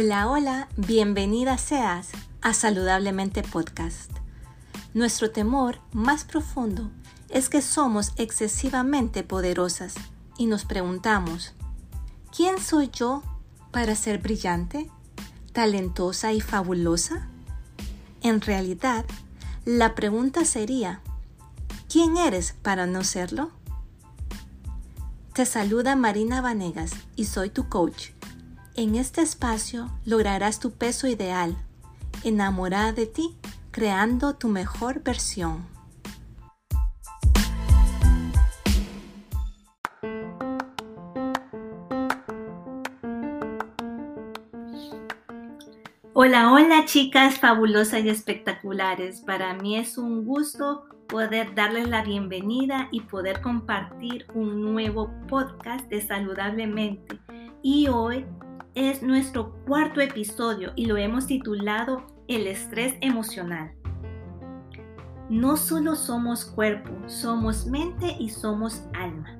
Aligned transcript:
Hola, 0.00 0.28
hola, 0.28 0.68
bienvenida 0.76 1.58
seas 1.58 2.10
a 2.40 2.54
Saludablemente 2.54 3.42
Podcast. 3.42 4.12
Nuestro 4.94 5.32
temor 5.32 5.80
más 5.90 6.22
profundo 6.22 6.92
es 7.30 7.48
que 7.48 7.60
somos 7.62 8.12
excesivamente 8.14 9.24
poderosas 9.24 9.96
y 10.36 10.46
nos 10.46 10.64
preguntamos, 10.64 11.52
¿quién 12.30 12.60
soy 12.60 12.90
yo 12.92 13.24
para 13.72 13.96
ser 13.96 14.18
brillante, 14.18 14.88
talentosa 15.52 16.32
y 16.32 16.40
fabulosa? 16.40 17.26
En 18.22 18.40
realidad, 18.40 19.04
la 19.64 19.96
pregunta 19.96 20.44
sería, 20.44 21.00
¿quién 21.88 22.16
eres 22.16 22.54
para 22.62 22.86
no 22.86 23.02
serlo? 23.02 23.50
Te 25.32 25.44
saluda 25.44 25.96
Marina 25.96 26.40
Vanegas 26.40 26.92
y 27.16 27.24
soy 27.24 27.50
tu 27.50 27.68
coach 27.68 28.10
en 28.78 28.94
este 28.94 29.22
espacio 29.22 29.90
lograrás 30.04 30.60
tu 30.60 30.70
peso 30.70 31.08
ideal, 31.08 31.56
enamorada 32.22 32.92
de 32.92 33.06
ti, 33.06 33.36
creando 33.72 34.36
tu 34.36 34.46
mejor 34.46 35.02
versión. 35.02 35.66
Hola, 46.12 46.52
hola 46.52 46.84
chicas 46.84 47.40
fabulosas 47.40 48.04
y 48.04 48.10
espectaculares. 48.10 49.22
Para 49.22 49.54
mí 49.54 49.76
es 49.76 49.98
un 49.98 50.24
gusto 50.24 50.84
poder 51.08 51.56
darles 51.56 51.88
la 51.88 52.04
bienvenida 52.04 52.86
y 52.92 53.00
poder 53.00 53.40
compartir 53.40 54.24
un 54.34 54.62
nuevo 54.62 55.10
podcast 55.26 55.88
de 55.88 56.00
Saludablemente. 56.00 57.18
Y 57.60 57.88
hoy 57.88 58.24
es 58.78 59.02
nuestro 59.02 59.50
cuarto 59.66 60.00
episodio 60.00 60.70
y 60.76 60.86
lo 60.86 60.96
hemos 60.96 61.26
titulado 61.26 62.06
El 62.28 62.46
estrés 62.46 62.94
emocional. 63.00 63.72
No 65.28 65.56
solo 65.56 65.96
somos 65.96 66.44
cuerpo, 66.44 66.92
somos 67.08 67.66
mente 67.66 68.14
y 68.20 68.28
somos 68.28 68.84
alma. 68.94 69.36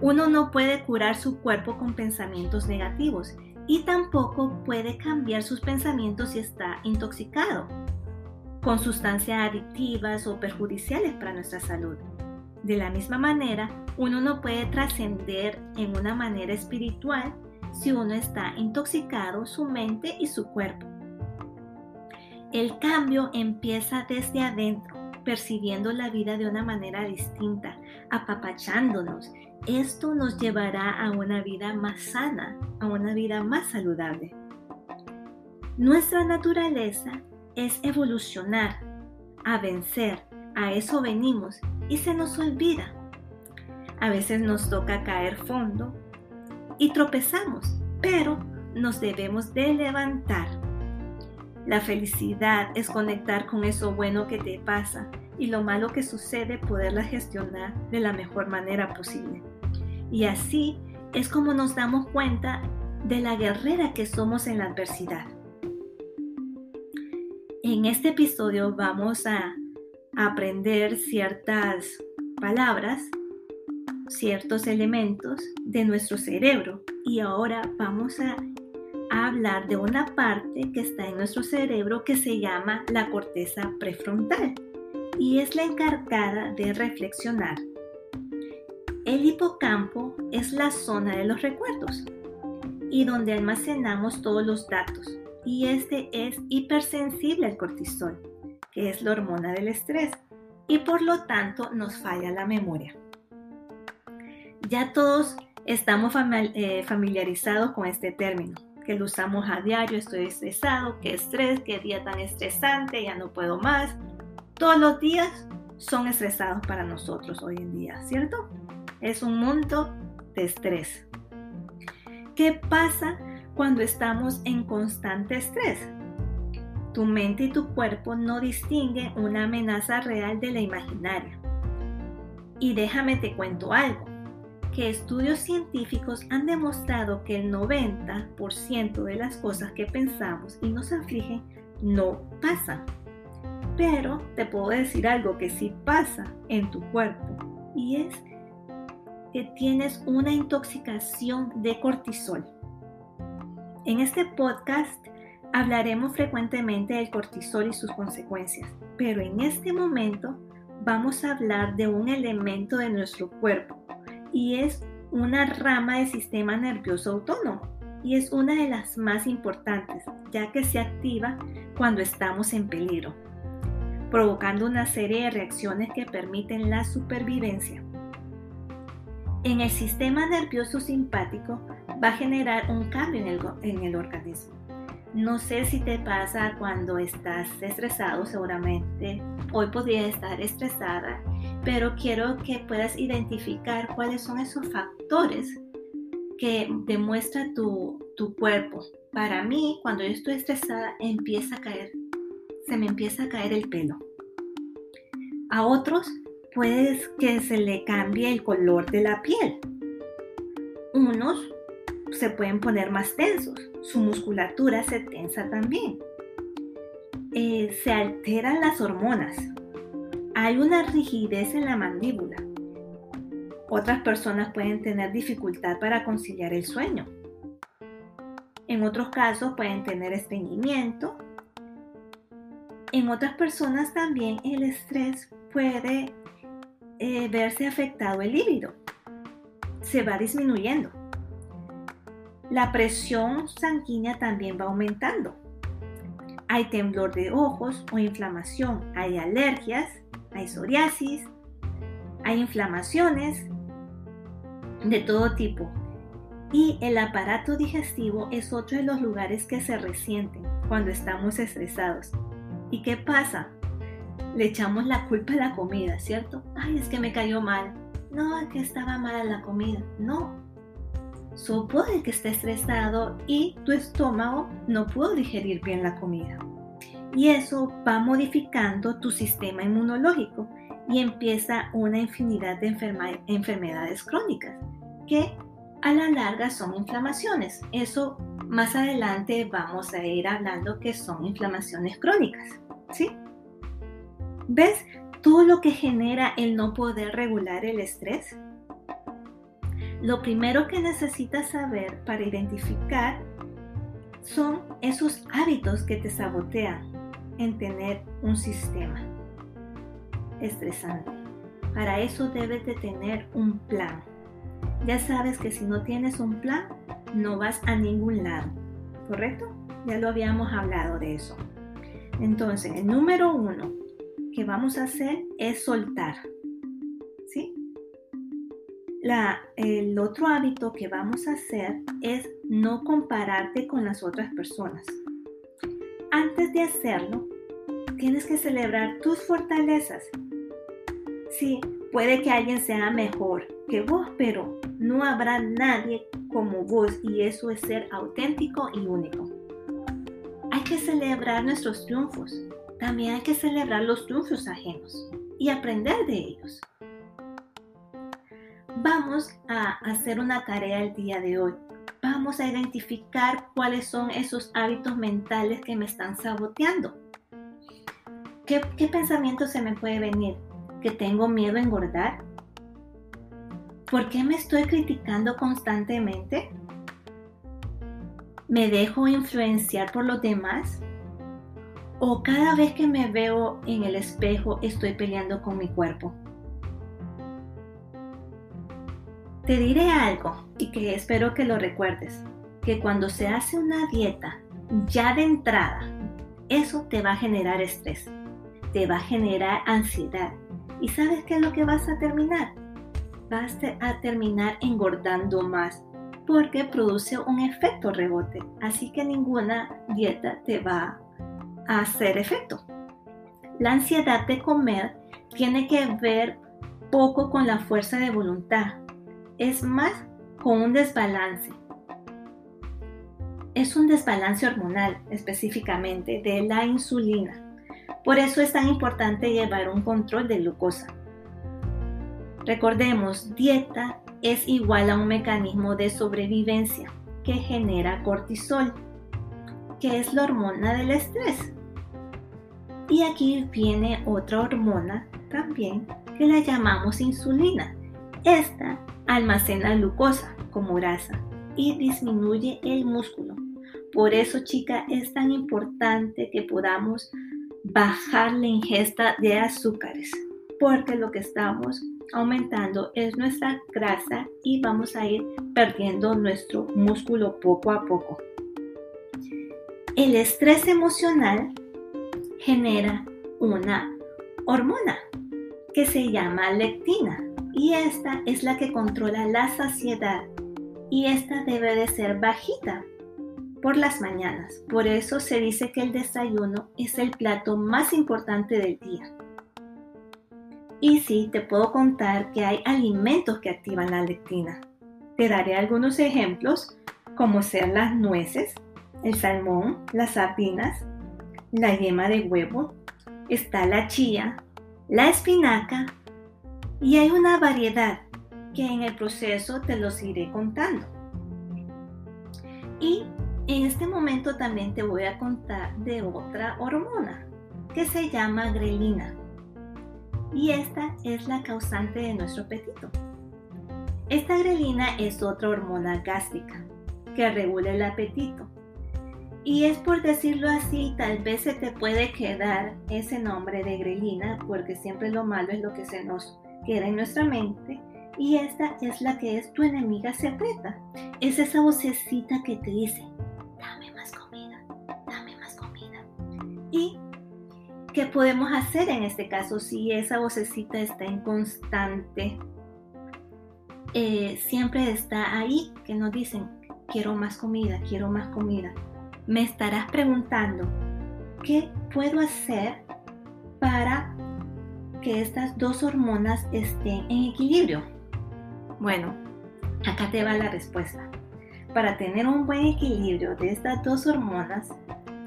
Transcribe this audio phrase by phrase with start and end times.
[0.00, 3.34] Uno no puede curar su cuerpo con pensamientos negativos
[3.66, 7.68] y tampoco puede cambiar sus pensamientos si está intoxicado
[8.62, 11.98] con sustancias adictivas o perjudiciales para nuestra salud.
[12.62, 13.68] De la misma manera,
[13.98, 17.34] uno no puede trascender en una manera espiritual
[17.78, 20.86] si uno está intoxicado su mente y su cuerpo.
[22.52, 27.78] El cambio empieza desde adentro, percibiendo la vida de una manera distinta,
[28.10, 29.32] apapachándonos.
[29.66, 34.34] Esto nos llevará a una vida más sana, a una vida más saludable.
[35.76, 37.20] Nuestra naturaleza
[37.56, 38.80] es evolucionar,
[39.44, 40.22] a vencer,
[40.54, 42.94] a eso venimos y se nos olvida.
[44.00, 45.94] A veces nos toca caer fondo
[46.78, 48.38] y tropezamos, pero
[48.74, 50.46] nos debemos de levantar.
[51.66, 56.58] La felicidad es conectar con eso bueno que te pasa y lo malo que sucede
[56.58, 59.42] poderla gestionar de la mejor manera posible.
[60.10, 60.78] Y así
[61.12, 62.62] es como nos damos cuenta
[63.04, 65.26] de la guerrera que somos en la adversidad.
[67.62, 69.56] En este episodio vamos a
[70.16, 71.86] aprender ciertas
[72.40, 73.02] palabras
[74.08, 78.36] ciertos elementos de nuestro cerebro y ahora vamos a,
[79.08, 84.54] hablar de una parte que está en nuestro cerebro que se llama la corteza prefrontal
[85.16, 87.56] y es la encargada de reflexionar.
[89.04, 92.04] El hipocampo es la zona de los recuerdos
[92.90, 98.20] y donde almacenamos todos los datos y este es hipersensible al cortisol,
[98.72, 100.10] que es la hormona del estrés
[100.66, 102.96] y por lo tanto nos falla la memoria.
[104.68, 108.54] Ya todos estamos eh, familiarizados con este término,
[108.84, 113.32] que lo usamos a diario, estoy estresado, qué estrés, qué día tan estresante, ya no
[113.32, 113.94] puedo más.
[114.54, 118.48] Todos los días son estresados para nosotros hoy en día, ¿cierto?
[119.00, 119.94] Es un mundo
[120.34, 121.06] de estrés.
[122.34, 123.18] ¿Qué pasa
[123.54, 125.88] cuando estamos en constante estrés?
[126.92, 131.38] Tu mente y tu cuerpo no distinguen una amenaza real de la imaginaria.
[132.58, 134.15] Y déjame te cuento algo
[134.76, 140.92] que estudios científicos han demostrado que el 90% de las cosas que pensamos y nos
[140.92, 141.42] afligen
[141.80, 142.84] no pasan.
[143.78, 148.14] Pero te puedo decir algo que sí pasa en tu cuerpo y es
[149.32, 152.44] que tienes una intoxicación de cortisol.
[153.86, 155.06] En este podcast
[155.54, 160.38] hablaremos frecuentemente del cortisol y sus consecuencias, pero en este momento
[160.84, 163.75] vamos a hablar de un elemento de nuestro cuerpo
[164.36, 167.62] y es una rama del sistema nervioso autónomo
[168.04, 171.38] y es una de las más importantes ya que se activa
[171.74, 173.14] cuando estamos en peligro,
[174.10, 177.82] provocando una serie de reacciones que permiten la supervivencia.
[179.42, 181.58] En el sistema nervioso simpático
[182.04, 184.54] va a generar un cambio en el, en el organismo.
[185.14, 189.22] No sé si te pasa cuando estás estresado, seguramente
[189.54, 191.22] hoy podría estar estresada
[191.66, 195.52] pero quiero que puedas identificar cuáles son esos factores
[196.38, 198.84] que demuestra tu, tu cuerpo.
[199.12, 201.90] Para mí, cuando yo estoy estresada, empieza a caer,
[202.68, 203.98] se me empieza a caer el pelo.
[205.50, 206.08] A otros,
[206.54, 209.58] puede que se le cambie el color de la piel.
[210.94, 211.52] Unos
[212.12, 215.98] se pueden poner más tensos, su musculatura se tensa también.
[217.32, 219.36] Eh, se alteran las hormonas,
[220.38, 222.36] hay una rigidez en la mandíbula.
[223.70, 227.06] Otras personas pueden tener dificultad para conciliar el sueño.
[228.68, 231.16] En otros casos pueden tener estreñimiento.
[232.92, 236.12] En otras personas también el estrés puede
[236.98, 238.74] eh, verse afectado el líbido.
[239.80, 240.90] Se va disminuyendo.
[242.50, 245.34] La presión sanguínea también va aumentando.
[246.48, 248.92] Hay temblor de ojos o inflamación.
[248.94, 249.88] Hay alergias,
[250.36, 251.24] hay psoriasis,
[252.24, 253.46] hay inflamaciones
[254.84, 255.70] de todo tipo.
[256.52, 262.12] Y el aparato digestivo es otro de los lugares que se resienten cuando estamos estresados.
[262.70, 263.48] ¿Y qué pasa?
[264.36, 266.42] Le echamos la culpa a la comida, ¿cierto?
[266.54, 267.72] Ay, es que me cayó mal.
[268.10, 269.80] No, es que estaba mala la comida.
[269.98, 270.34] No,
[271.68, 276.38] puede que esté estresado y tu estómago no pudo digerir bien la comida.
[277.16, 280.46] Y eso va modificando tu sistema inmunológico
[280.88, 282.76] y empieza una infinidad de
[283.26, 284.54] enfermedades crónicas
[285.06, 285.32] que
[285.82, 287.62] a la larga son inflamaciones.
[287.72, 292.60] Eso más adelante vamos a ir hablando que son inflamaciones crónicas.
[292.92, 293.10] ¿Sí?
[294.48, 294.84] ¿Ves
[295.22, 298.36] todo lo que genera el no poder regular el estrés?
[300.02, 303.20] Lo primero que necesitas saber para identificar
[304.22, 306.95] son esos hábitos que te sabotean
[307.38, 309.00] en tener un sistema
[310.40, 311.10] estresante.
[311.74, 314.02] Para eso debes de tener un plan.
[314.86, 316.68] Ya sabes que si no tienes un plan,
[317.14, 318.50] no vas a ningún lado,
[319.08, 319.48] ¿correcto?
[319.86, 321.36] Ya lo habíamos hablado de eso.
[322.20, 323.72] Entonces, el número uno
[324.34, 326.16] que vamos a hacer es soltar
[329.56, 334.84] el otro hábito que vamos a hacer es no compararte con las otras personas.
[336.10, 337.25] Antes de hacerlo,
[337.96, 340.04] tienes que celebrar tus fortalezas.
[341.30, 341.60] Sí,
[341.92, 347.50] puede que alguien sea mejor que vos, pero no habrá nadie como vos y eso
[347.50, 349.28] es ser auténtico y único.
[350.52, 352.32] Hay que celebrar nuestros triunfos.
[352.78, 356.60] También hay que celebrar los triunfos ajenos y aprender de ellos
[358.86, 361.54] vamos a hacer una tarea el día de hoy.
[362.02, 366.96] Vamos a identificar cuáles son esos hábitos mentales que me están saboteando.
[368.46, 370.36] ¿Qué, pensamiento se me puede venir?
[370.80, 372.18] ¿Que tengo miedo a engordar?
[373.90, 376.48] ¿Por qué me estoy criticando constantemente?
[378.46, 380.80] ¿Me dejo influenciar por los demás?
[381.98, 386.14] ¿O cada vez que me veo en el espejo estoy peleando con mi cuerpo?
[389.44, 392.22] Te diré algo y que espero que lo recuerdes,
[392.62, 394.38] que cuando se hace una dieta
[394.86, 395.80] ya de entrada,
[396.48, 398.08] eso te va a generar estrés,
[398.76, 400.34] te va a generar ansiedad.
[400.82, 402.52] ¿Y sabes qué es lo que vas a terminar?
[403.30, 405.82] Vas a terminar engordando más
[406.26, 408.38] porque produce un efecto rebote.
[408.60, 411.00] Así que ninguna dieta te va
[411.66, 412.66] a hacer efecto.
[413.58, 414.94] La ansiedad de comer
[415.34, 416.38] tiene que ver
[416.92, 418.74] poco con la fuerza de voluntad,
[419.38, 419.94] es más
[420.42, 421.50] con un desbalance.
[423.54, 427.45] Es un desbalance hormonal específicamente de la insulina.
[428.06, 430.86] Por eso es tan importante llevar un control de glucosa.
[432.44, 436.88] Recordemos, dieta es igual a un mecanismo de sobrevivencia
[437.24, 438.72] que genera cortisol,
[439.80, 441.52] que es la hormona del estrés.
[442.88, 447.74] Y aquí viene otra hormona también que la llamamos insulina.
[448.22, 451.20] Esta almacena glucosa como grasa
[451.56, 453.34] y disminuye el músculo.
[453.92, 457.10] Por eso, chica, es tan importante que podamos
[457.72, 460.10] bajar la ingesta de azúcares,
[460.60, 461.82] porque lo que estamos
[462.12, 468.18] aumentando es nuestra grasa y vamos a ir perdiendo nuestro músculo poco a poco.
[469.96, 471.52] El estrés emocional
[472.38, 473.04] genera
[473.40, 473.96] una
[474.44, 474.98] hormona
[475.74, 480.22] que se llama lectina y esta es la que controla la saciedad
[480.90, 482.84] y esta debe de ser bajita
[483.66, 484.62] por las mañanas.
[484.68, 489.12] Por eso se dice que el desayuno es el plato más importante del día.
[490.80, 494.60] Y sí, te puedo contar que hay alimentos que activan la lectina.
[495.16, 496.78] Te daré algunos ejemplos,
[497.16, 498.54] como sean las nueces,
[499.02, 500.86] el salmón, las sardinas,
[501.50, 502.72] la yema de huevo,
[503.28, 504.44] está la chía,
[504.88, 505.86] la espinaca,
[506.80, 508.02] y hay una variedad
[508.54, 510.86] que en el proceso te los iré contando.
[512.78, 513.06] Y
[513.54, 517.26] en este momento también te voy a contar de otra hormona
[517.74, 519.14] que se llama grelina.
[520.32, 522.90] Y esta es la causante de nuestro apetito.
[524.08, 526.64] Esta grelina es otra hormona gástrica
[527.14, 528.48] que regula el apetito
[529.42, 534.38] Y es por decirlo así, tal vez se te puede quedar ese nombre de grelina,
[534.46, 537.80] porque siempre lo malo es lo que se nos queda en nuestra mente.
[538.18, 540.78] Y esta es la que es tu enemiga secreta.
[541.20, 543.04] Es esa vocecita que te dice,
[546.70, 546.98] ¿Y
[547.92, 552.38] qué podemos hacer en este caso si esa vocecita está en constante?
[553.94, 556.48] Eh, siempre está ahí que nos dicen,
[556.88, 558.72] quiero más comida, quiero más comida.
[559.26, 560.68] Me estarás preguntando,
[561.42, 562.84] ¿qué puedo hacer
[563.60, 564.14] para
[565.00, 567.82] que estas dos hormonas estén en equilibrio?
[568.80, 569.14] Bueno,
[569.86, 571.10] acá te va la respuesta.
[571.72, 574.68] Para tener un buen equilibrio de estas dos hormonas,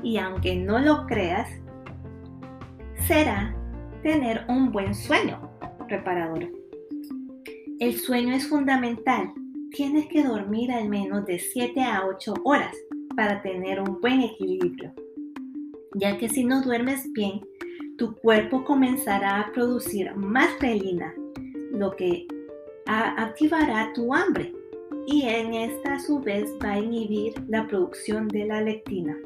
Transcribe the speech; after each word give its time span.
y 0.03 0.17
aunque 0.17 0.55
no 0.55 0.79
lo 0.79 1.05
creas, 1.05 1.49
será 3.07 3.55
tener 4.03 4.45
un 4.47 4.71
buen 4.71 4.93
sueño 4.93 5.49
reparador. 5.87 6.47
El 7.79 7.97
sueño 7.97 8.35
es 8.35 8.47
fundamental. 8.47 9.31
Tienes 9.71 10.07
que 10.07 10.23
dormir 10.23 10.71
al 10.71 10.89
menos 10.89 11.25
de 11.25 11.39
7 11.39 11.81
a 11.81 12.05
8 12.05 12.33
horas 12.43 12.75
para 13.15 13.41
tener 13.41 13.79
un 13.79 13.99
buen 14.01 14.21
equilibrio, 14.21 14.93
ya 15.95 16.17
que 16.17 16.29
si 16.29 16.43
no 16.43 16.61
duermes 16.61 17.11
bien, 17.13 17.41
tu 17.97 18.15
cuerpo 18.15 18.63
comenzará 18.63 19.41
a 19.41 19.51
producir 19.51 20.15
más 20.15 20.49
relina, 20.59 21.13
lo 21.71 21.95
que 21.95 22.27
activará 22.85 23.91
tu 23.93 24.13
hambre 24.13 24.53
y 25.05 25.23
en 25.23 25.53
esta 25.53 25.95
a 25.95 25.99
su 25.99 26.19
vez 26.19 26.51
va 26.63 26.71
a 26.71 26.79
inhibir 26.79 27.33
la 27.47 27.67
producción 27.67 28.27
de 28.27 28.45
la 28.45 28.61
lectina. 28.61 29.17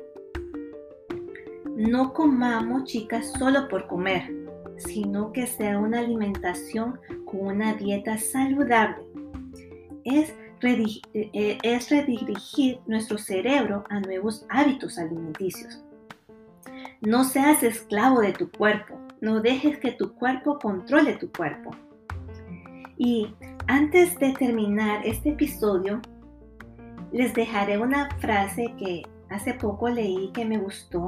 No 1.75 2.13
comamos, 2.13 2.83
chicas, 2.85 3.33
solo 3.39 3.67
por 3.67 3.87
comer, 3.87 4.31
sino 4.77 5.31
que 5.31 5.47
sea 5.47 5.79
una 5.79 5.99
alimentación 5.99 6.99
con 7.25 7.47
una 7.47 7.73
dieta 7.73 8.17
saludable. 8.17 9.03
Es, 10.03 10.35
eh, 10.61 11.57
es 11.63 11.89
redirigir 11.89 12.79
nuestro 12.85 13.17
cerebro 13.17 13.83
a 13.89 13.99
nuevos 14.01 14.45
hábitos 14.49 14.97
alimenticios. 14.99 15.83
No 17.01 17.23
seas 17.23 17.63
esclavo 17.63 18.21
de 18.21 18.33
tu 18.33 18.51
cuerpo, 18.51 18.99
no 19.19 19.41
dejes 19.41 19.79
que 19.79 19.91
tu 19.91 20.13
cuerpo 20.13 20.59
controle 20.59 21.13
tu 21.13 21.31
cuerpo. 21.31 21.71
Y 22.97 23.33
antes 23.67 24.17
de 24.19 24.33
terminar 24.33 25.05
este 25.05 25.29
episodio, 25.29 26.01
les 27.11 27.33
dejaré 27.33 27.79
una 27.79 28.09
frase 28.19 28.73
que 28.77 29.03
hace 29.29 29.53
poco 29.53 29.89
leí 29.89 30.31
que 30.33 30.45
me 30.45 30.57
gustó. 30.57 31.07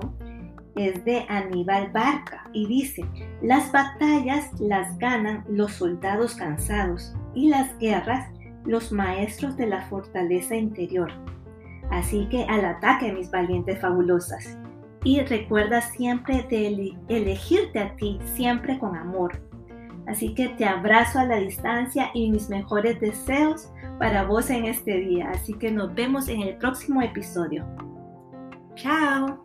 Es 0.75 1.03
de 1.05 1.25
Aníbal 1.29 1.91
Barca 1.91 2.49
y 2.53 2.67
dice, 2.67 3.05
las 3.41 3.71
batallas 3.71 4.49
las 4.59 4.97
ganan 4.97 5.43
los 5.47 5.73
soldados 5.73 6.35
cansados 6.35 7.13
y 7.33 7.49
las 7.49 7.77
guerras 7.79 8.29
los 8.65 8.91
maestros 8.91 9.55
de 9.57 9.67
la 9.67 9.81
fortaleza 9.83 10.55
interior. 10.55 11.11
Así 11.91 12.27
que 12.29 12.43
al 12.45 12.65
ataque, 12.65 13.13
mis 13.13 13.29
valientes 13.29 13.79
fabulosas. 13.79 14.57
Y 15.03 15.21
recuerda 15.21 15.81
siempre 15.81 16.43
de 16.49 16.95
elegirte 17.09 17.79
a 17.79 17.95
ti, 17.95 18.19
siempre 18.33 18.79
con 18.79 18.95
amor, 18.95 19.39
Así 20.07 20.35
que 20.35 20.49
te 20.49 20.65
abrazo 20.65 21.19
a 21.19 21.25
la 21.25 21.37
distancia 21.37 22.11
y 22.13 22.29
mis 22.29 22.49
mejores 22.49 22.99
deseos 22.99 23.71
para 23.99 24.23
vos 24.23 24.49
en 24.49 24.65
este 24.65 24.99
día. 24.99 25.29
Así 25.31 25.53
que 25.53 25.71
nos 25.71 25.93
vemos 25.95 26.27
en 26.27 26.41
el 26.41 26.57
próximo 26.57 27.01
episodio. 27.01 27.65
Chao. 28.75 29.44